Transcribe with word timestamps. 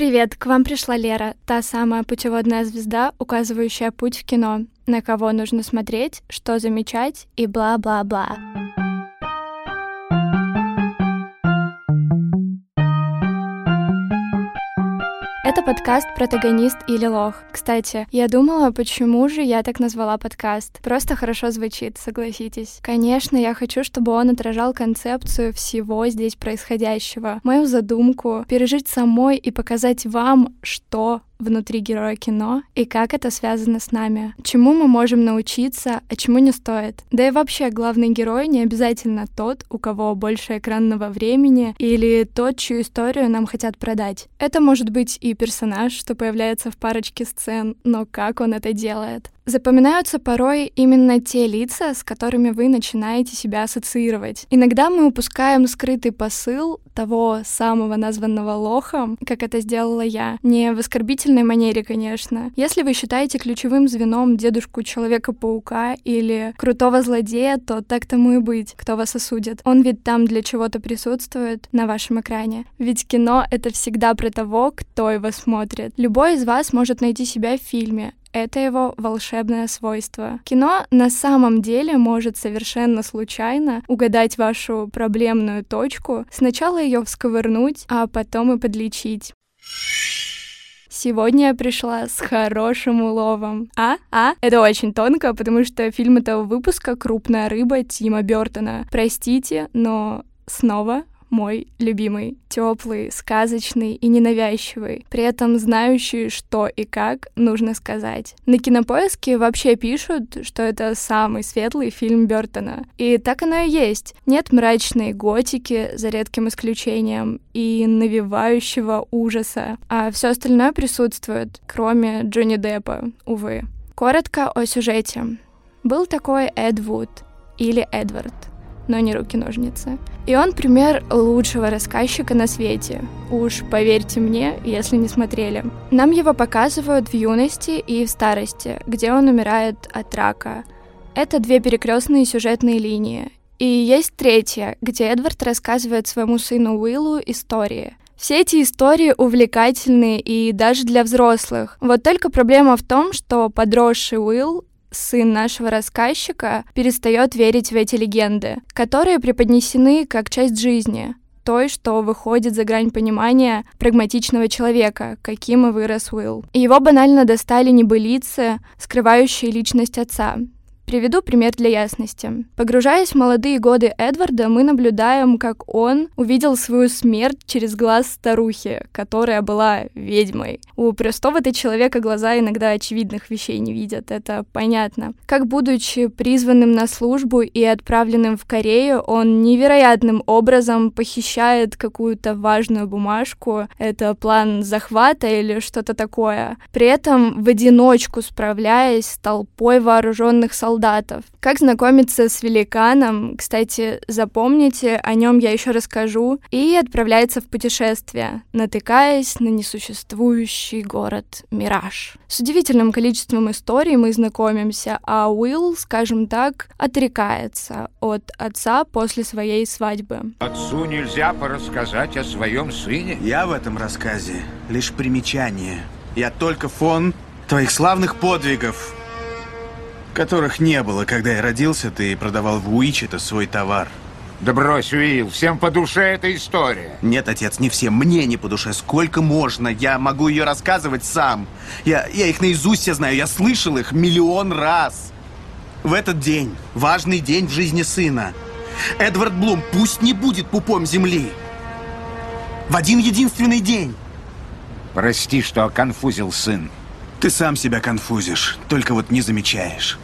Привет, 0.00 0.34
к 0.34 0.46
вам 0.46 0.64
пришла 0.64 0.96
Лера, 0.96 1.34
та 1.44 1.60
самая 1.60 2.04
путеводная 2.04 2.64
звезда, 2.64 3.12
указывающая 3.18 3.90
путь 3.90 4.16
в 4.16 4.24
кино, 4.24 4.60
на 4.86 5.02
кого 5.02 5.30
нужно 5.30 5.62
смотреть, 5.62 6.22
что 6.30 6.58
замечать 6.58 7.26
и 7.36 7.46
бла-бла-бла. 7.46 8.38
Это 15.50 15.62
подкаст 15.62 16.06
«Протагонист 16.14 16.76
или 16.86 17.06
лох». 17.06 17.34
Кстати, 17.50 18.06
я 18.12 18.28
думала, 18.28 18.70
почему 18.70 19.28
же 19.28 19.42
я 19.42 19.64
так 19.64 19.80
назвала 19.80 20.16
подкаст. 20.16 20.80
Просто 20.80 21.16
хорошо 21.16 21.50
звучит, 21.50 21.98
согласитесь. 21.98 22.78
Конечно, 22.82 23.36
я 23.36 23.52
хочу, 23.52 23.82
чтобы 23.82 24.12
он 24.12 24.30
отражал 24.30 24.72
концепцию 24.72 25.52
всего 25.52 26.06
здесь 26.06 26.36
происходящего, 26.36 27.40
мою 27.42 27.66
задумку, 27.66 28.44
пережить 28.48 28.86
самой 28.86 29.38
и 29.38 29.50
показать 29.50 30.06
вам, 30.06 30.54
что 30.62 31.22
внутри 31.40 31.80
героя 31.80 32.16
кино 32.16 32.62
и 32.74 32.84
как 32.84 33.14
это 33.14 33.30
связано 33.30 33.80
с 33.80 33.92
нами. 33.92 34.34
Чему 34.42 34.72
мы 34.72 34.86
можем 34.86 35.24
научиться, 35.24 36.00
а 36.08 36.16
чему 36.16 36.38
не 36.38 36.52
стоит. 36.52 37.02
Да 37.10 37.26
и 37.26 37.30
вообще, 37.30 37.70
главный 37.70 38.10
герой 38.10 38.48
не 38.48 38.62
обязательно 38.62 39.26
тот, 39.26 39.64
у 39.70 39.78
кого 39.78 40.14
больше 40.14 40.58
экранного 40.58 41.08
времени 41.08 41.74
или 41.78 42.24
тот, 42.24 42.56
чью 42.56 42.82
историю 42.82 43.28
нам 43.28 43.46
хотят 43.46 43.78
продать. 43.78 44.28
Это 44.38 44.60
может 44.60 44.90
быть 44.90 45.18
и 45.20 45.34
персонаж, 45.34 45.92
что 45.92 46.14
появляется 46.14 46.70
в 46.70 46.76
парочке 46.76 47.24
сцен, 47.24 47.76
но 47.84 48.06
как 48.06 48.40
он 48.40 48.54
это 48.54 48.72
делает. 48.72 49.30
Запоминаются 49.50 50.20
порой 50.20 50.70
именно 50.76 51.20
те 51.20 51.48
лица, 51.48 51.92
с 51.92 52.04
которыми 52.04 52.50
вы 52.50 52.68
начинаете 52.68 53.34
себя 53.34 53.64
ассоциировать. 53.64 54.46
Иногда 54.48 54.90
мы 54.90 55.06
упускаем 55.06 55.66
скрытый 55.66 56.12
посыл 56.12 56.78
того 56.94 57.40
самого 57.44 57.96
названного 57.96 58.52
лохом, 58.52 59.18
как 59.26 59.42
это 59.42 59.58
сделала 59.60 60.02
я. 60.02 60.38
Не 60.44 60.72
в 60.72 60.78
оскорбительной 60.78 61.42
манере, 61.42 61.82
конечно. 61.82 62.52
Если 62.54 62.82
вы 62.82 62.92
считаете 62.92 63.38
ключевым 63.38 63.88
звеном 63.88 64.36
дедушку 64.36 64.84
Человека-паука 64.84 65.96
или 66.04 66.54
крутого 66.56 67.02
злодея, 67.02 67.58
то 67.58 67.82
так 67.82 68.06
тому 68.06 68.34
и 68.34 68.38
быть, 68.38 68.74
кто 68.76 68.94
вас 68.94 69.16
осудит. 69.16 69.62
Он 69.64 69.82
ведь 69.82 70.04
там 70.04 70.26
для 70.26 70.42
чего-то 70.42 70.78
присутствует 70.78 71.66
на 71.72 71.88
вашем 71.88 72.20
экране. 72.20 72.66
Ведь 72.78 73.04
кино— 73.04 73.44
это 73.50 73.72
всегда 73.72 74.14
про 74.14 74.30
того, 74.30 74.70
кто 74.70 75.10
его 75.10 75.32
смотрит. 75.32 75.92
Любой 75.96 76.34
из 76.34 76.44
вас 76.44 76.72
может 76.72 77.00
найти 77.00 77.24
себя 77.24 77.58
в 77.58 77.60
фильме, 77.60 78.14
это 78.32 78.60
его 78.60 78.94
волшебное 78.96 79.66
свойство. 79.66 80.40
Кино 80.44 80.86
на 80.90 81.10
самом 81.10 81.62
деле 81.62 81.96
может 81.96 82.36
совершенно 82.36 83.02
случайно 83.02 83.82
угадать 83.88 84.38
вашу 84.38 84.88
проблемную 84.92 85.64
точку, 85.64 86.26
сначала 86.30 86.80
ее 86.80 87.04
всковырнуть, 87.04 87.84
а 87.88 88.06
потом 88.06 88.52
и 88.52 88.58
подлечить. 88.58 89.32
Сегодня 90.88 91.48
я 91.48 91.54
пришла 91.54 92.08
с 92.08 92.20
хорошим 92.20 93.00
уловом. 93.00 93.70
А? 93.76 93.96
А? 94.10 94.34
Это 94.40 94.60
очень 94.60 94.92
тонко, 94.92 95.34
потому 95.34 95.64
что 95.64 95.90
фильм 95.92 96.18
этого 96.18 96.42
выпуска 96.42 96.96
«Крупная 96.96 97.48
рыба» 97.48 97.84
Тима 97.84 98.22
Бертона. 98.22 98.86
Простите, 98.90 99.68
но 99.72 100.24
снова 100.46 101.04
мой 101.30 101.68
любимый. 101.78 102.36
Теплый, 102.48 103.10
сказочный 103.12 103.94
и 103.94 104.08
ненавязчивый, 104.08 105.06
при 105.08 105.22
этом 105.22 105.58
знающий, 105.58 106.28
что 106.28 106.66
и 106.66 106.84
как 106.84 107.28
нужно 107.36 107.74
сказать. 107.74 108.34
На 108.46 108.58
кинопоиске 108.58 109.38
вообще 109.38 109.76
пишут, 109.76 110.38
что 110.42 110.62
это 110.62 110.94
самый 110.94 111.44
светлый 111.44 111.90
фильм 111.90 112.26
Бертона. 112.26 112.84
И 112.98 113.18
так 113.18 113.42
оно 113.42 113.60
и 113.60 113.70
есть. 113.70 114.14
Нет 114.26 114.52
мрачной 114.52 115.12
готики, 115.12 115.90
за 115.94 116.08
редким 116.08 116.48
исключением, 116.48 117.40
и 117.54 117.86
навевающего 117.86 119.06
ужаса. 119.10 119.78
А 119.88 120.10
все 120.10 120.28
остальное 120.28 120.72
присутствует, 120.72 121.60
кроме 121.66 122.22
Джонни 122.22 122.56
Деппа, 122.56 123.10
увы. 123.24 123.62
Коротко 123.94 124.50
о 124.50 124.66
сюжете. 124.66 125.38
Был 125.84 126.06
такой 126.06 126.50
Эд 126.56 126.80
Вуд, 126.80 127.10
или 127.58 127.86
Эдвард 127.92 128.34
но 128.90 128.98
не 128.98 129.14
руки-ножницы. 129.14 129.98
И 130.26 130.36
он 130.36 130.52
пример 130.52 131.02
лучшего 131.10 131.70
рассказчика 131.70 132.34
на 132.34 132.46
свете. 132.46 133.02
Уж 133.30 133.62
поверьте 133.70 134.20
мне, 134.20 134.58
если 134.64 134.96
не 134.96 135.08
смотрели. 135.08 135.64
Нам 135.90 136.10
его 136.10 136.34
показывают 136.34 137.08
в 137.08 137.14
юности 137.14 137.78
и 137.78 138.04
в 138.04 138.10
старости, 138.10 138.80
где 138.86 139.12
он 139.12 139.28
умирает 139.28 139.88
от 139.92 140.14
рака. 140.14 140.64
Это 141.14 141.38
две 141.38 141.60
перекрестные 141.60 142.24
сюжетные 142.24 142.78
линии. 142.78 143.32
И 143.58 143.64
есть 143.64 144.14
третья, 144.16 144.76
где 144.80 145.04
Эдвард 145.04 145.42
рассказывает 145.42 146.06
своему 146.06 146.38
сыну 146.38 146.78
Уиллу 146.78 147.20
истории. 147.24 147.96
Все 148.16 148.40
эти 148.40 148.62
истории 148.62 149.14
увлекательные 149.16 150.20
и 150.20 150.52
даже 150.52 150.84
для 150.84 151.04
взрослых. 151.04 151.78
Вот 151.80 152.02
только 152.02 152.30
проблема 152.30 152.76
в 152.76 152.82
том, 152.82 153.12
что 153.14 153.48
подросший 153.48 154.18
Уилл 154.18 154.64
сын 154.90 155.32
нашего 155.32 155.70
рассказчика, 155.70 156.64
перестает 156.74 157.34
верить 157.34 157.72
в 157.72 157.76
эти 157.76 157.96
легенды, 157.96 158.56
которые 158.68 159.18
преподнесены 159.18 160.06
как 160.06 160.30
часть 160.30 160.60
жизни, 160.60 161.14
той, 161.44 161.68
что 161.68 162.02
выходит 162.02 162.54
за 162.54 162.64
грань 162.64 162.90
понимания 162.90 163.64
прагматичного 163.78 164.48
человека, 164.48 165.16
каким 165.22 165.66
и 165.66 165.72
вырос 165.72 166.12
Уилл. 166.12 166.44
И 166.52 166.60
его 166.60 166.80
банально 166.80 167.24
достали 167.24 167.70
небылицы, 167.70 168.58
скрывающие 168.78 169.50
личность 169.50 169.98
отца, 169.98 170.36
Приведу 170.90 171.22
пример 171.22 171.52
для 171.52 171.68
ясности. 171.68 172.44
Погружаясь 172.56 173.10
в 173.10 173.14
молодые 173.14 173.60
годы 173.60 173.94
Эдварда, 173.96 174.48
мы 174.48 174.64
наблюдаем, 174.64 175.38
как 175.38 175.72
он 175.72 176.08
увидел 176.16 176.56
свою 176.56 176.88
смерть 176.88 177.38
через 177.46 177.76
глаз 177.76 178.08
старухи, 178.08 178.84
которая 178.90 179.40
была 179.40 179.82
ведьмой. 179.94 180.58
У 180.74 180.92
простого-то 180.92 181.52
человека 181.52 182.00
глаза 182.00 182.36
иногда 182.40 182.70
очевидных 182.70 183.30
вещей 183.30 183.60
не 183.60 183.72
видят, 183.72 184.10
это 184.10 184.44
понятно. 184.52 185.12
Как 185.26 185.46
будучи 185.46 186.08
призванным 186.08 186.72
на 186.72 186.88
службу 186.88 187.42
и 187.42 187.62
отправленным 187.62 188.36
в 188.36 188.44
Корею, 188.44 188.98
он 188.98 189.42
невероятным 189.42 190.24
образом 190.26 190.90
похищает 190.90 191.76
какую-то 191.76 192.34
важную 192.34 192.88
бумажку, 192.88 193.68
это 193.78 194.16
план 194.16 194.64
захвата 194.64 195.28
или 195.28 195.60
что-то 195.60 195.94
такое. 195.94 196.56
При 196.72 196.88
этом 196.88 197.44
в 197.44 197.48
одиночку 197.48 198.22
справляясь 198.22 199.06
с 199.06 199.18
толпой 199.18 199.78
вооруженных 199.78 200.52
солдат 200.52 200.79
солдатов. 200.80 201.24
Как 201.40 201.58
знакомиться 201.58 202.28
с 202.28 202.42
великаном, 202.42 203.36
кстати, 203.36 204.00
запомните, 204.08 204.96
о 204.96 205.14
нем 205.14 205.38
я 205.38 205.52
еще 205.52 205.70
расскажу, 205.70 206.40
и 206.50 206.76
отправляется 206.76 207.40
в 207.40 207.44
путешествие, 207.44 208.42
натыкаясь 208.52 209.40
на 209.40 209.48
несуществующий 209.48 210.82
город 210.82 211.44
Мираж. 211.50 212.16
С 212.28 212.40
удивительным 212.40 212.92
количеством 212.92 213.50
историй 213.50 213.96
мы 213.96 214.12
знакомимся, 214.12 214.98
а 215.02 215.30
Уилл, 215.30 215.76
скажем 215.76 216.26
так, 216.26 216.68
отрекается 216.78 217.90
от 218.00 218.30
отца 218.38 218.84
после 218.84 219.24
своей 219.24 219.66
свадьбы. 219.66 220.32
Отцу 220.38 220.84
нельзя 220.84 221.32
порассказать 221.32 222.16
о 222.16 222.24
своем 222.24 222.72
сыне? 222.72 223.18
Я 223.20 223.46
в 223.46 223.52
этом 223.52 223.76
рассказе 223.76 224.42
лишь 224.68 224.92
примечание. 224.92 225.80
Я 226.16 226.30
только 226.30 226.68
фон 226.68 227.14
твоих 227.48 227.70
славных 227.70 228.16
подвигов, 228.16 228.94
которых 230.12 230.60
не 230.60 230.82
было, 230.82 231.04
когда 231.04 231.32
я 231.32 231.42
родился, 231.42 231.90
ты 231.90 232.16
продавал 232.16 232.58
в 232.58 232.74
Уичета 232.74 233.18
свой 233.18 233.46
товар. 233.46 233.88
Да 234.40 234.54
брось, 234.54 234.92
Уилл, 234.94 235.28
всем 235.28 235.58
по 235.58 235.70
душе 235.70 236.00
эта 236.14 236.34
история. 236.34 236.96
Нет, 237.02 237.28
отец, 237.28 237.58
не 237.58 237.68
всем. 237.68 237.94
Мне 237.94 238.24
не 238.24 238.38
по 238.38 238.48
душе. 238.48 238.72
Сколько 238.72 239.20
можно? 239.20 239.68
Я 239.68 239.98
могу 239.98 240.28
ее 240.28 240.44
рассказывать 240.44 241.04
сам. 241.04 241.46
Я, 241.84 242.06
я 242.06 242.26
их 242.26 242.40
наизусть 242.40 242.82
все 242.82 242.94
знаю. 242.94 243.16
Я 243.16 243.26
слышал 243.26 243.76
их 243.76 243.92
миллион 243.92 244.52
раз. 244.52 245.12
В 245.82 245.92
этот 245.92 246.20
день, 246.20 246.56
важный 246.74 247.20
день 247.20 247.46
в 247.46 247.50
жизни 247.50 247.82
сына, 247.82 248.32
Эдвард 248.98 249.34
Блум 249.34 249.62
пусть 249.72 250.00
не 250.00 250.14
будет 250.14 250.46
пупом 250.46 250.86
земли. 250.86 251.32
В 252.70 252.76
один 252.76 252.98
единственный 252.98 253.60
день. 253.60 253.94
Прости, 254.94 255.42
что 255.42 255.64
оконфузил 255.64 256.32
сын. 256.32 256.70
Ты 257.20 257.28
сам 257.28 257.56
себя 257.56 257.80
конфузишь, 257.80 258.58
только 258.68 258.94
вот 258.94 259.10
не 259.10 259.20
замечаешь. 259.20 259.98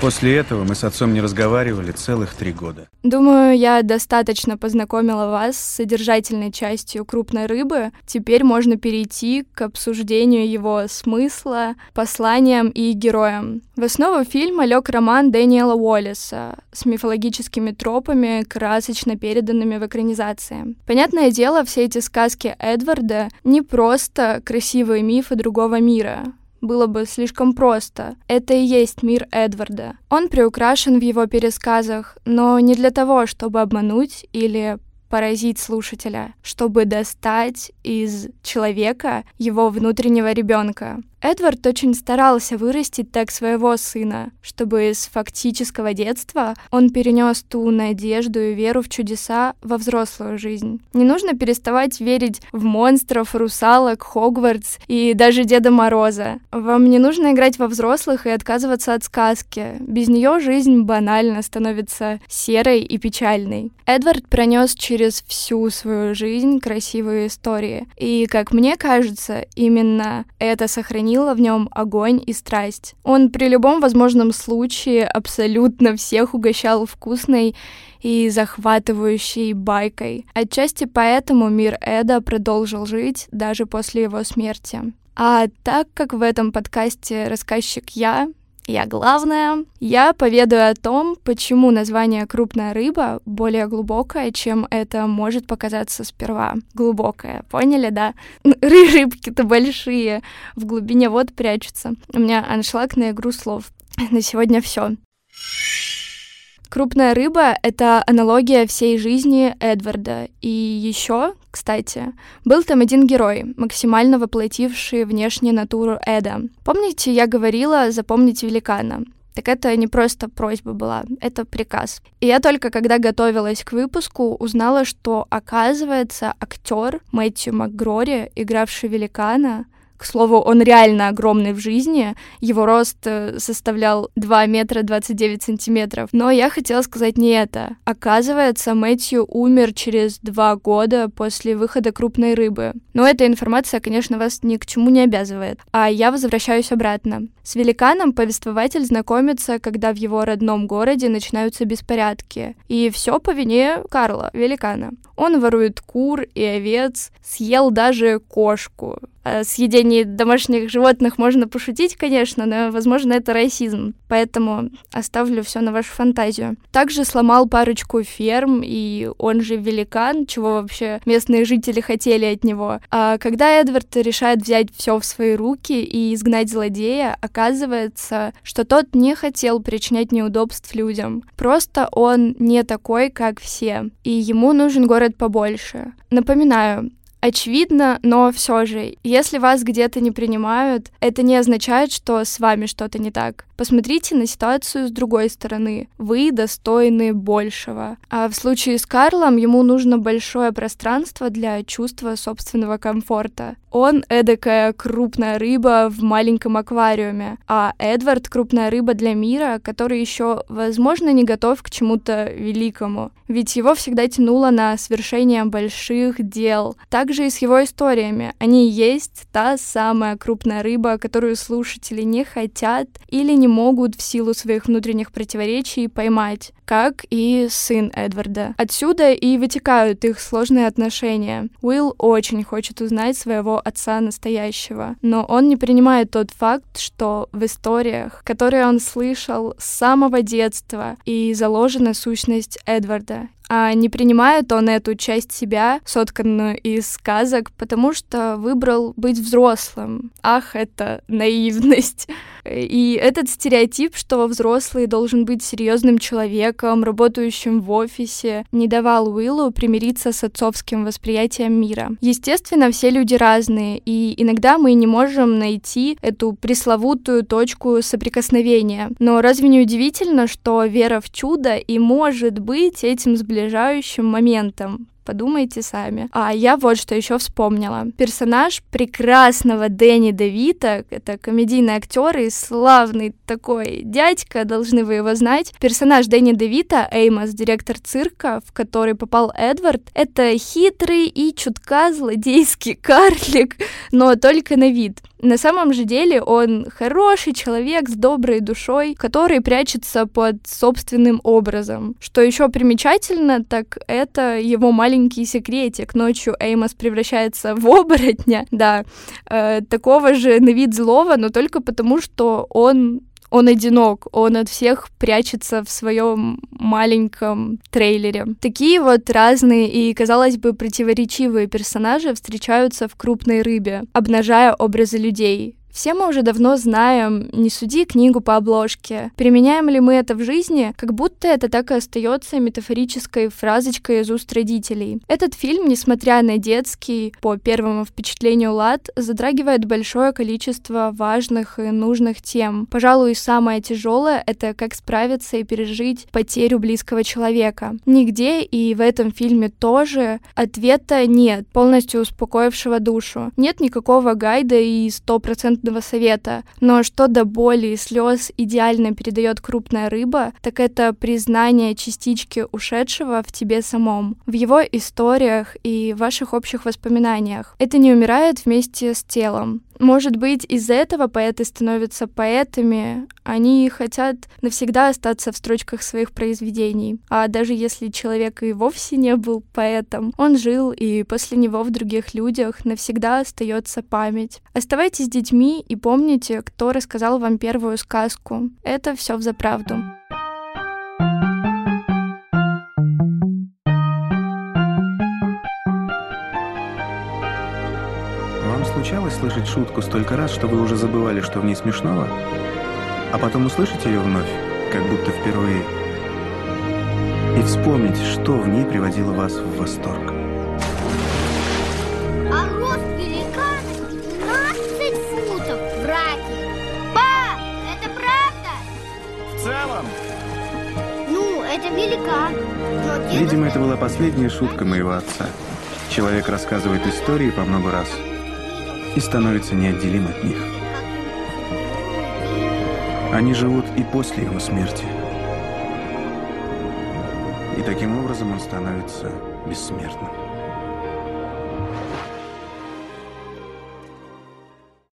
После 0.00 0.36
этого 0.36 0.64
мы 0.64 0.74
с 0.74 0.82
отцом 0.82 1.12
не 1.12 1.20
разговаривали 1.20 1.92
целых 1.92 2.32
три 2.34 2.52
года. 2.52 2.88
Думаю, 3.02 3.58
я 3.58 3.82
достаточно 3.82 4.56
познакомила 4.56 5.26
вас 5.26 5.56
с 5.58 5.74
содержательной 5.76 6.50
частью 6.50 7.04
крупной 7.04 7.44
рыбы. 7.44 7.90
Теперь 8.06 8.42
можно 8.42 8.76
перейти 8.76 9.44
к 9.54 9.60
обсуждению 9.60 10.48
его 10.48 10.84
смысла, 10.88 11.74
посланиям 11.92 12.70
и 12.70 12.92
героям. 12.92 13.60
В 13.76 13.84
основу 13.84 14.24
фильма 14.24 14.64
лег 14.64 14.88
роман 14.88 15.30
Дэниела 15.30 15.74
Уоллеса 15.74 16.56
с 16.72 16.86
мифологическими 16.86 17.72
тропами, 17.72 18.42
красочно 18.44 19.18
переданными 19.18 19.76
в 19.76 19.86
экранизации. 19.86 20.76
Понятное 20.86 21.30
дело, 21.30 21.62
все 21.66 21.84
эти 21.84 21.98
сказки 21.98 22.56
Эдварда 22.58 23.28
не 23.44 23.60
просто 23.60 24.40
красивые 24.46 25.02
мифы 25.02 25.34
другого 25.34 25.78
мира 25.78 26.32
было 26.60 26.86
бы 26.86 27.06
слишком 27.06 27.54
просто. 27.54 28.16
Это 28.28 28.54
и 28.54 28.62
есть 28.62 29.02
мир 29.02 29.26
Эдварда. 29.30 29.96
Он 30.08 30.28
приукрашен 30.28 30.98
в 30.98 31.02
его 31.02 31.26
пересказах, 31.26 32.18
но 32.24 32.58
не 32.60 32.74
для 32.74 32.90
того, 32.90 33.26
чтобы 33.26 33.60
обмануть 33.60 34.26
или 34.32 34.78
поразить 35.08 35.58
слушателя, 35.58 36.34
чтобы 36.42 36.84
достать 36.84 37.72
из 37.82 38.28
человека 38.42 39.24
его 39.38 39.68
внутреннего 39.68 40.32
ребенка. 40.32 41.00
Эдвард 41.22 41.66
очень 41.66 41.94
старался 41.94 42.56
вырастить 42.56 43.12
так 43.12 43.30
своего 43.30 43.76
сына, 43.76 44.30
чтобы 44.40 44.92
с 44.94 45.06
фактического 45.06 45.92
детства 45.92 46.54
он 46.70 46.90
перенес 46.90 47.42
ту 47.42 47.70
надежду 47.70 48.40
и 48.40 48.54
веру 48.54 48.80
в 48.80 48.88
чудеса 48.88 49.54
во 49.60 49.76
взрослую 49.76 50.38
жизнь. 50.38 50.80
Не 50.94 51.04
нужно 51.04 51.34
переставать 51.34 52.00
верить 52.00 52.40
в 52.52 52.64
монстров, 52.64 53.34
русалок, 53.34 54.02
Хогвартс 54.02 54.78
и 54.86 55.12
даже 55.12 55.44
Деда 55.44 55.70
Мороза. 55.70 56.38
Вам 56.52 56.88
не 56.88 56.98
нужно 56.98 57.32
играть 57.32 57.58
во 57.58 57.66
взрослых 57.66 58.26
и 58.26 58.30
отказываться 58.30 58.94
от 58.94 59.04
сказки. 59.04 59.76
Без 59.80 60.08
нее 60.08 60.40
жизнь 60.40 60.82
банально 60.82 61.42
становится 61.42 62.18
серой 62.28 62.80
и 62.80 62.96
печальной. 62.96 63.72
Эдвард 63.84 64.26
пронес 64.26 64.74
через 64.74 65.22
всю 65.26 65.68
свою 65.68 66.14
жизнь 66.14 66.60
красивые 66.60 67.26
истории. 67.26 67.88
И, 67.98 68.26
как 68.26 68.52
мне 68.52 68.76
кажется, 68.76 69.44
именно 69.54 70.24
это 70.38 70.66
сохранилось 70.66 71.09
хранила 71.10 71.34
в 71.34 71.40
нем 71.40 71.68
огонь 71.72 72.22
и 72.24 72.32
страсть. 72.32 72.94
Он 73.02 73.30
при 73.30 73.48
любом 73.48 73.80
возможном 73.80 74.32
случае 74.32 75.06
абсолютно 75.06 75.96
всех 75.96 76.34
угощал 76.34 76.86
вкусной 76.86 77.56
и 78.00 78.30
захватывающей 78.30 79.52
байкой. 79.52 80.26
Отчасти 80.34 80.84
поэтому 80.84 81.48
мир 81.48 81.76
Эда 81.80 82.20
продолжил 82.20 82.86
жить 82.86 83.28
даже 83.32 83.66
после 83.66 84.04
его 84.04 84.22
смерти. 84.24 84.92
А 85.16 85.48
так 85.64 85.88
как 85.94 86.12
в 86.12 86.22
этом 86.22 86.52
подкасте 86.52 87.26
рассказчик 87.28 87.90
я, 87.90 88.28
я 88.70 88.86
главная. 88.86 89.64
Я 89.80 90.12
поведаю 90.12 90.70
о 90.70 90.74
том, 90.74 91.16
почему 91.24 91.70
название 91.70 92.26
«крупная 92.26 92.72
рыба» 92.72 93.20
более 93.26 93.66
глубокое, 93.66 94.30
чем 94.30 94.66
это 94.70 95.06
может 95.06 95.46
показаться 95.46 96.04
сперва. 96.04 96.54
Глубокое, 96.74 97.44
поняли, 97.50 97.90
да? 97.90 98.14
Рыбки-то 98.44 99.44
большие, 99.44 100.22
в 100.56 100.64
глубине 100.66 101.08
вод 101.08 101.34
прячутся. 101.34 101.94
У 102.12 102.18
меня 102.18 102.46
аншлаг 102.48 102.96
на 102.96 103.10
игру 103.10 103.32
слов. 103.32 103.72
На 104.10 104.22
сегодня 104.22 104.60
все. 104.60 104.92
Крупная 106.68 107.14
рыба— 107.14 107.58
это 107.62 108.02
аналогия 108.06 108.64
всей 108.64 108.96
жизни 108.96 109.56
Эдварда. 109.58 110.28
И 110.40 110.48
еще, 110.48 111.34
кстати, 111.50 112.12
был 112.44 112.62
там 112.62 112.80
один 112.80 113.06
герой, 113.06 113.54
максимально 113.56 114.18
воплотивший 114.18 115.04
внешнюю 115.04 115.54
натуру 115.54 115.98
Эда. 116.06 116.42
Помните, 116.64 117.12
я 117.12 117.26
говорила 117.26 117.90
запомнить 117.90 118.42
великана? 118.42 119.04
Так 119.34 119.48
это 119.48 119.76
не 119.76 119.86
просто 119.86 120.28
просьба 120.28 120.72
была, 120.72 121.04
это 121.20 121.44
приказ. 121.44 122.02
И 122.20 122.26
я 122.26 122.40
только 122.40 122.70
когда 122.70 122.98
готовилась 122.98 123.62
к 123.62 123.72
выпуску, 123.72 124.34
узнала, 124.34 124.84
что, 124.84 125.26
оказывается, 125.30 126.34
актер 126.40 127.00
Мэтью 127.12 127.54
МакГрори, 127.54 128.30
игравший 128.34 128.88
великана, 128.88 129.66
к 130.00 130.06
слову, 130.06 130.38
он 130.38 130.62
реально 130.62 131.08
огромный 131.08 131.52
в 131.52 131.58
жизни. 131.58 132.14
Его 132.40 132.64
рост 132.64 132.96
э, 133.04 133.38
составлял 133.38 134.10
2 134.16 134.46
метра 134.46 134.82
29 134.82 135.42
сантиметров. 135.42 136.08
Но 136.12 136.30
я 136.30 136.48
хотела 136.48 136.80
сказать 136.80 137.18
не 137.18 137.32
это. 137.32 137.76
Оказывается, 137.84 138.74
Мэтью 138.74 139.26
умер 139.28 139.74
через 139.74 140.18
два 140.20 140.56
года 140.56 141.10
после 141.10 141.54
выхода 141.54 141.92
крупной 141.92 142.32
рыбы. 142.32 142.72
Но 142.94 143.06
эта 143.06 143.26
информация, 143.26 143.80
конечно, 143.80 144.16
вас 144.16 144.42
ни 144.42 144.56
к 144.56 144.64
чему 144.64 144.88
не 144.88 145.02
обязывает. 145.02 145.60
А 145.70 145.90
я 145.90 146.10
возвращаюсь 146.10 146.72
обратно. 146.72 147.28
С 147.42 147.54
великаном 147.54 148.14
повествователь 148.14 148.86
знакомится, 148.86 149.58
когда 149.58 149.92
в 149.92 149.96
его 149.96 150.24
родном 150.24 150.66
городе 150.66 151.10
начинаются 151.10 151.66
беспорядки. 151.66 152.56
И 152.68 152.88
все 152.88 153.18
по 153.18 153.32
вине 153.32 153.82
Карла, 153.90 154.30
великана. 154.32 154.92
Он 155.16 155.40
ворует 155.40 155.82
кур 155.82 156.22
и 156.22 156.42
овец, 156.42 157.12
съел 157.22 157.70
даже 157.70 158.18
кошку. 158.18 158.98
О 159.22 159.44
съедении 159.44 160.04
домашних 160.04 160.70
животных 160.70 161.18
можно 161.18 161.46
пошутить, 161.46 161.96
конечно, 161.96 162.46
но, 162.46 162.70
возможно, 162.70 163.12
это 163.12 163.32
расизм. 163.32 163.94
Поэтому 164.08 164.70
оставлю 164.92 165.42
все 165.42 165.60
на 165.60 165.72
вашу 165.72 165.92
фантазию. 165.92 166.56
Также 166.72 167.04
сломал 167.04 167.48
парочку 167.48 168.02
ферм, 168.02 168.62
и 168.64 169.10
он 169.18 169.40
же 169.42 169.56
великан, 169.56 170.26
чего 170.26 170.54
вообще 170.54 171.00
местные 171.04 171.44
жители 171.44 171.80
хотели 171.80 172.24
от 172.24 172.44
него. 172.44 172.80
А 172.90 173.18
когда 173.18 173.60
Эдвард 173.60 173.94
решает 173.96 174.42
взять 174.42 174.68
все 174.74 174.98
в 174.98 175.04
свои 175.04 175.34
руки 175.34 175.82
и 175.82 176.14
изгнать 176.14 176.50
злодея, 176.50 177.16
оказывается, 177.20 178.32
что 178.42 178.64
тот 178.64 178.94
не 178.94 179.14
хотел 179.14 179.60
причинять 179.60 180.12
неудобств 180.12 180.74
людям. 180.74 181.22
Просто 181.36 181.88
он 181.92 182.36
не 182.38 182.62
такой, 182.62 183.10
как 183.10 183.40
все, 183.40 183.90
и 184.02 184.10
ему 184.10 184.52
нужен 184.52 184.86
город 184.86 185.16
побольше. 185.16 185.92
Напоминаю, 186.10 186.90
очевидно, 187.20 187.98
но 188.02 188.32
все 188.32 188.66
же, 188.66 188.96
если 189.02 189.38
вас 189.38 189.62
где-то 189.62 190.00
не 190.00 190.10
принимают, 190.10 190.90
это 191.00 191.22
не 191.22 191.36
означает, 191.36 191.92
что 191.92 192.24
с 192.24 192.38
вами 192.40 192.66
что-то 192.66 192.98
не 192.98 193.10
так. 193.10 193.44
Посмотрите 193.60 194.14
на 194.14 194.26
ситуацию 194.26 194.88
с 194.88 194.90
другой 194.90 195.28
стороны. 195.28 195.90
Вы 195.98 196.32
достойны 196.32 197.12
большего. 197.12 197.98
А 198.08 198.26
в 198.30 198.34
случае 198.34 198.78
с 198.78 198.86
Карлом 198.86 199.36
ему 199.36 199.62
нужно 199.62 199.98
большое 199.98 200.50
пространство 200.50 201.28
для 201.28 201.62
чувства 201.62 202.14
собственного 202.14 202.78
комфорта. 202.78 203.56
Он 203.70 204.02
эдакая 204.08 204.72
крупная 204.72 205.38
рыба 205.38 205.88
в 205.90 206.02
маленьком 206.02 206.56
аквариуме, 206.56 207.36
а 207.46 207.74
Эдвард— 207.78 208.28
крупная 208.30 208.70
рыба 208.70 208.94
для 208.94 209.14
мира, 209.14 209.60
который 209.62 210.00
еще, 210.00 210.42
возможно, 210.48 211.12
не 211.12 211.24
готов 211.24 211.62
к 211.62 211.70
чему-то 211.70 212.32
великому. 212.32 213.12
Ведь 213.28 213.54
его 213.54 213.76
всегда 213.76 214.08
тянуло 214.08 214.50
на 214.50 214.76
свершение 214.76 215.44
больших 215.44 216.16
дел. 216.28 216.76
Также 216.88 217.26
и 217.26 217.30
с 217.30 217.38
его 217.38 217.62
историями. 217.62 218.34
Они 218.40 218.68
есть 218.68 219.28
та 219.30 219.56
самая 219.56 220.16
крупная 220.16 220.64
рыба, 220.64 220.98
которую 220.98 221.36
слушатели 221.36 222.02
не 222.02 222.24
хотят 222.24 222.88
или 223.06 223.34
не 223.34 223.46
могут 223.50 223.96
в 223.96 224.02
силу 224.02 224.32
своих 224.32 224.66
внутренних 224.66 225.12
противоречий 225.12 225.88
поймать, 225.88 226.52
как 226.64 227.04
и 227.10 227.48
сын 227.50 227.90
Эдварда. 227.94 228.54
Отсюда 228.56 229.12
и 229.12 229.36
вытекают 229.36 230.04
их 230.04 230.20
сложные 230.20 230.66
отношения. 230.66 231.48
Уилл 231.60 231.94
очень 231.98 232.42
хочет 232.44 232.80
узнать 232.80 233.16
своего 233.16 233.60
отца 233.62 234.00
настоящего, 234.00 234.96
но 235.02 235.24
он 235.24 235.48
не 235.48 235.56
принимает 235.56 236.12
тот 236.12 236.30
факт, 236.30 236.78
что 236.78 237.28
в 237.32 237.44
историях, 237.44 238.22
которые 238.24 238.66
он 238.66 238.80
слышал 238.80 239.54
с 239.58 239.64
самого 239.64 240.22
детства, 240.22 240.96
и 241.04 241.34
заложена 241.34 241.92
сущность 241.92 242.58
Эдварда 242.64 243.28
а 243.52 243.74
не 243.74 243.88
принимает 243.88 244.52
он 244.52 244.68
эту 244.68 244.94
часть 244.94 245.32
себя, 245.32 245.80
сотканную 245.84 246.56
из 246.56 246.88
сказок, 246.88 247.50
потому 247.58 247.92
что 247.92 248.36
выбрал 248.38 248.94
быть 248.96 249.18
взрослым. 249.18 250.12
Ах, 250.22 250.54
это 250.54 251.02
наивность. 251.08 252.06
И 252.48 252.98
этот 253.00 253.28
стереотип, 253.28 253.96
что 253.96 254.26
взрослый 254.26 254.86
должен 254.86 255.24
быть 255.24 255.42
серьезным 255.42 255.98
человеком, 255.98 256.84
работающим 256.84 257.60
в 257.60 257.70
офисе, 257.72 258.46
не 258.52 258.68
давал 258.68 259.12
Уиллу 259.12 259.50
примириться 259.50 260.12
с 260.12 260.24
отцовским 260.24 260.84
восприятием 260.84 261.52
мира. 261.52 261.90
Естественно, 262.00 262.70
все 262.70 262.90
люди 262.90 263.14
разные, 263.14 263.82
и 263.84 264.14
иногда 264.16 264.58
мы 264.58 264.74
не 264.74 264.86
можем 264.86 265.38
найти 265.38 265.98
эту 266.02 266.32
пресловутую 266.34 267.24
точку 267.24 267.82
соприкосновения. 267.82 268.90
Но 269.00 269.20
разве 269.20 269.48
не 269.48 269.60
удивительно, 269.60 270.28
что 270.28 270.64
вера 270.64 271.00
в 271.00 271.10
чудо 271.10 271.56
и 271.56 271.78
может 271.78 272.38
быть 272.38 272.84
этим 272.84 273.16
сближающим 273.40 274.04
моментом? 274.04 274.86
Подумайте 275.04 275.62
сами. 275.62 276.08
А 276.12 276.32
я 276.32 276.56
вот 276.56 276.76
что 276.76 276.94
еще 276.94 277.18
вспомнила. 277.18 277.86
Персонаж 277.96 278.62
прекрасного 278.70 279.68
Дэнни 279.68 280.12
Девита, 280.12 280.84
это 280.90 281.18
комедийный 281.18 281.74
актер 281.74 282.16
и 282.18 282.30
славный 282.30 283.14
такой 283.26 283.80
дядька, 283.82 284.44
должны 284.44 284.84
вы 284.84 284.94
его 284.94 285.14
знать. 285.14 285.52
Персонаж 285.58 286.06
Дэнни 286.06 286.32
Девита, 286.32 286.86
Эймос, 286.92 287.30
директор 287.30 287.78
цирка, 287.80 288.40
в 288.46 288.52
который 288.52 288.94
попал 288.94 289.32
Эдвард, 289.34 289.82
это 289.94 290.38
хитрый 290.38 291.06
и 291.06 291.34
чутка 291.34 291.92
злодейский 291.92 292.74
карлик, 292.74 293.56
но 293.90 294.14
только 294.14 294.56
на 294.56 294.70
вид. 294.70 295.00
На 295.22 295.36
самом 295.36 295.72
же 295.72 295.84
деле 295.84 296.22
он 296.22 296.66
хороший 296.70 297.34
человек 297.34 297.88
с 297.88 297.94
доброй 297.94 298.40
душой, 298.40 298.94
который 298.94 299.40
прячется 299.40 300.06
под 300.06 300.36
собственным 300.46 301.20
образом. 301.24 301.94
Что 302.00 302.22
еще 302.22 302.48
примечательно, 302.48 303.44
так 303.44 303.78
это 303.86 304.38
его 304.38 304.72
маленький 304.72 305.26
секретик. 305.26 305.94
Ночью 305.94 306.36
Эймос 306.40 306.72
превращается 306.72 307.54
в 307.54 307.66
оборотня, 307.66 308.46
да, 308.50 308.84
э, 309.28 309.60
такого 309.68 310.14
же 310.14 310.40
на 310.40 310.50
вид 310.50 310.74
злого, 310.74 311.16
но 311.16 311.28
только 311.28 311.60
потому, 311.60 312.00
что 312.00 312.46
он 312.48 313.02
он 313.30 313.48
одинок, 313.48 314.06
он 314.12 314.36
от 314.36 314.48
всех 314.48 314.88
прячется 314.98 315.62
в 315.64 315.70
своем 315.70 316.40
маленьком 316.50 317.58
трейлере. 317.70 318.26
Такие 318.40 318.80
вот 318.80 319.08
разные 319.10 319.68
и, 319.68 319.94
казалось 319.94 320.36
бы, 320.36 320.52
противоречивые 320.52 321.46
персонажи 321.46 322.12
встречаются 322.14 322.88
в 322.88 322.96
крупной 322.96 323.42
рыбе, 323.42 323.84
обнажая 323.92 324.54
образы 324.54 324.98
людей, 324.98 325.56
Все 325.72 325.94
мы 325.94 326.08
уже 326.08 326.22
давно 326.22 326.56
знаем 326.56 327.28
«Не 327.32 327.48
суди 327.48 327.84
книгу 327.84 328.20
по 328.20 328.36
обложке». 328.36 329.12
Применяем 329.16 329.68
ли 329.68 329.78
мы 329.78 329.94
это 329.94 330.14
в 330.14 330.22
жизни? 330.22 330.74
Как 330.76 330.92
будто 330.92 331.28
это 331.28 331.48
так 331.48 331.70
и 331.70 331.74
остается 331.74 332.40
метафорической 332.40 333.28
фразочкой 333.28 334.00
из 334.00 334.10
уст 334.10 334.32
родителей. 334.32 335.00
Этот 335.06 335.34
фильм, 335.34 335.68
несмотря 335.68 336.22
на 336.22 336.38
детский, 336.38 337.14
по 337.20 337.36
первому 337.36 337.84
впечатлению 337.84 338.54
лад, 338.54 338.88
затрагивает 338.96 339.64
большое 339.64 340.12
количество 340.12 340.90
важных 340.92 341.60
и 341.60 341.70
нужных 341.70 342.20
тем. 342.20 342.66
Пожалуй, 342.66 343.14
самое 343.14 343.60
тяжелое— 343.60 344.22
это 344.26 344.54
как 344.54 344.74
справиться 344.74 345.36
и 345.36 345.44
пережить 345.44 346.08
потерю 346.10 346.58
близкого 346.58 347.04
человека. 347.04 347.76
Нигде 347.86 348.42
и 348.42 348.74
в 348.74 348.80
этом 348.80 349.12
фильме 349.12 349.48
тоже 349.48 350.18
ответа 350.34 351.06
нет, 351.06 351.46
полностью 351.48 352.00
успокоившего 352.00 352.80
душу. 352.80 353.30
Нет 353.36 353.60
никакого 353.60 354.14
гайда 354.14 354.56
и 354.56 354.90
стопроцентного 354.90 355.59
стопроцентного 355.60 355.80
совета. 355.80 356.44
Но 356.60 356.82
что 356.82 357.08
до 357.08 357.24
боли 357.24 357.68
и 357.68 357.76
слез 357.76 358.32
идеально 358.36 358.94
передает 358.94 359.40
крупная 359.40 359.88
рыба, 359.88 360.32
так 360.42 360.60
это 360.60 360.92
признание 360.92 361.74
частички 361.74 362.46
ушедшего 362.52 363.22
в 363.26 363.32
тебе 363.32 363.62
самом, 363.62 364.16
в 364.26 364.32
его 364.32 364.60
историях 364.60 365.56
и 365.62 365.94
ваших 365.96 366.32
общих 366.32 366.64
воспоминаниях. 366.64 367.56
Это 367.58 367.78
не 367.78 367.92
умирает 367.92 368.44
вместе 368.44 368.94
с 368.94 369.02
телом. 369.02 369.62
Может 369.80 370.16
быть, 370.16 370.44
из-за 370.44 370.74
этого 370.74 371.06
поэты 371.06 371.44
становятся 371.46 372.06
поэтами, 372.06 373.08
они 373.24 373.68
хотят 373.70 374.16
навсегда 374.42 374.90
остаться 374.90 375.32
в 375.32 375.36
строчках 375.38 375.82
своих 375.82 376.12
произведений. 376.12 377.00
А 377.08 377.28
даже 377.28 377.54
если 377.54 377.88
человек 377.88 378.42
и 378.42 378.52
вовсе 378.52 378.96
не 378.96 379.16
был 379.16 379.42
поэтом, 379.54 380.12
он 380.18 380.36
жил, 380.36 380.70
и 380.70 381.02
после 381.02 381.38
него 381.38 381.62
в 381.62 381.70
других 381.70 382.12
людях 382.12 382.66
навсегда 382.66 383.20
остается 383.20 383.82
память. 383.82 384.42
Оставайтесь 384.52 385.08
детьми 385.08 385.64
и 385.66 385.76
помните, 385.76 386.42
кто 386.42 386.72
рассказал 386.72 387.18
вам 387.18 387.38
первую 387.38 387.78
сказку. 387.78 388.50
Это 388.62 388.94
все 388.94 389.16
в 389.16 389.22
заправду. 389.22 389.76
Случалось 398.90 399.14
слышать 399.14 399.46
шутку 399.46 399.82
столько 399.82 400.16
раз, 400.16 400.32
что 400.32 400.48
вы 400.48 400.60
уже 400.60 400.74
забывали, 400.74 401.20
что 401.20 401.38
в 401.38 401.44
ней 401.44 401.54
смешного? 401.54 402.08
А 403.12 403.18
потом 403.18 403.46
услышать 403.46 403.84
ее 403.84 404.00
вновь, 404.00 404.28
как 404.72 404.82
будто 404.82 405.12
впервые, 405.12 405.62
и 407.38 407.42
вспомнить, 407.42 407.96
что 407.98 408.32
в 408.32 408.48
ней 408.48 408.64
приводило 408.64 409.12
вас 409.12 409.34
в 409.34 409.58
восторг. 409.58 410.10
А 412.32 412.48
рост 412.58 412.82
великана 412.98 413.62
15 414.18 414.94
футов, 415.06 415.60
братья. 415.84 416.50
Па, 416.92 417.38
это 417.70 417.88
правда? 417.94 418.50
В 419.36 419.44
целом? 419.44 419.86
Ну, 421.08 421.44
это 421.44 421.68
великан. 421.68 422.34
Видимо, 423.12 423.46
это 423.46 423.60
была 423.60 423.76
последняя 423.76 424.28
шутка 424.28 424.64
моего 424.64 424.90
отца. 424.90 425.26
Человек 425.90 426.28
рассказывает 426.28 426.84
истории 426.88 427.30
по 427.30 427.42
много 427.42 427.70
раз 427.70 427.86
и 428.94 429.00
становится 429.00 429.54
неотделим 429.54 430.06
от 430.06 430.24
них. 430.24 430.36
Они 433.12 433.34
живут 433.34 433.64
и 433.76 433.82
после 433.82 434.24
его 434.24 434.38
смерти. 434.38 434.84
И 437.56 437.62
таким 437.62 437.98
образом 437.98 438.32
он 438.32 438.40
становится 438.40 439.10
бессмертным. 439.46 440.19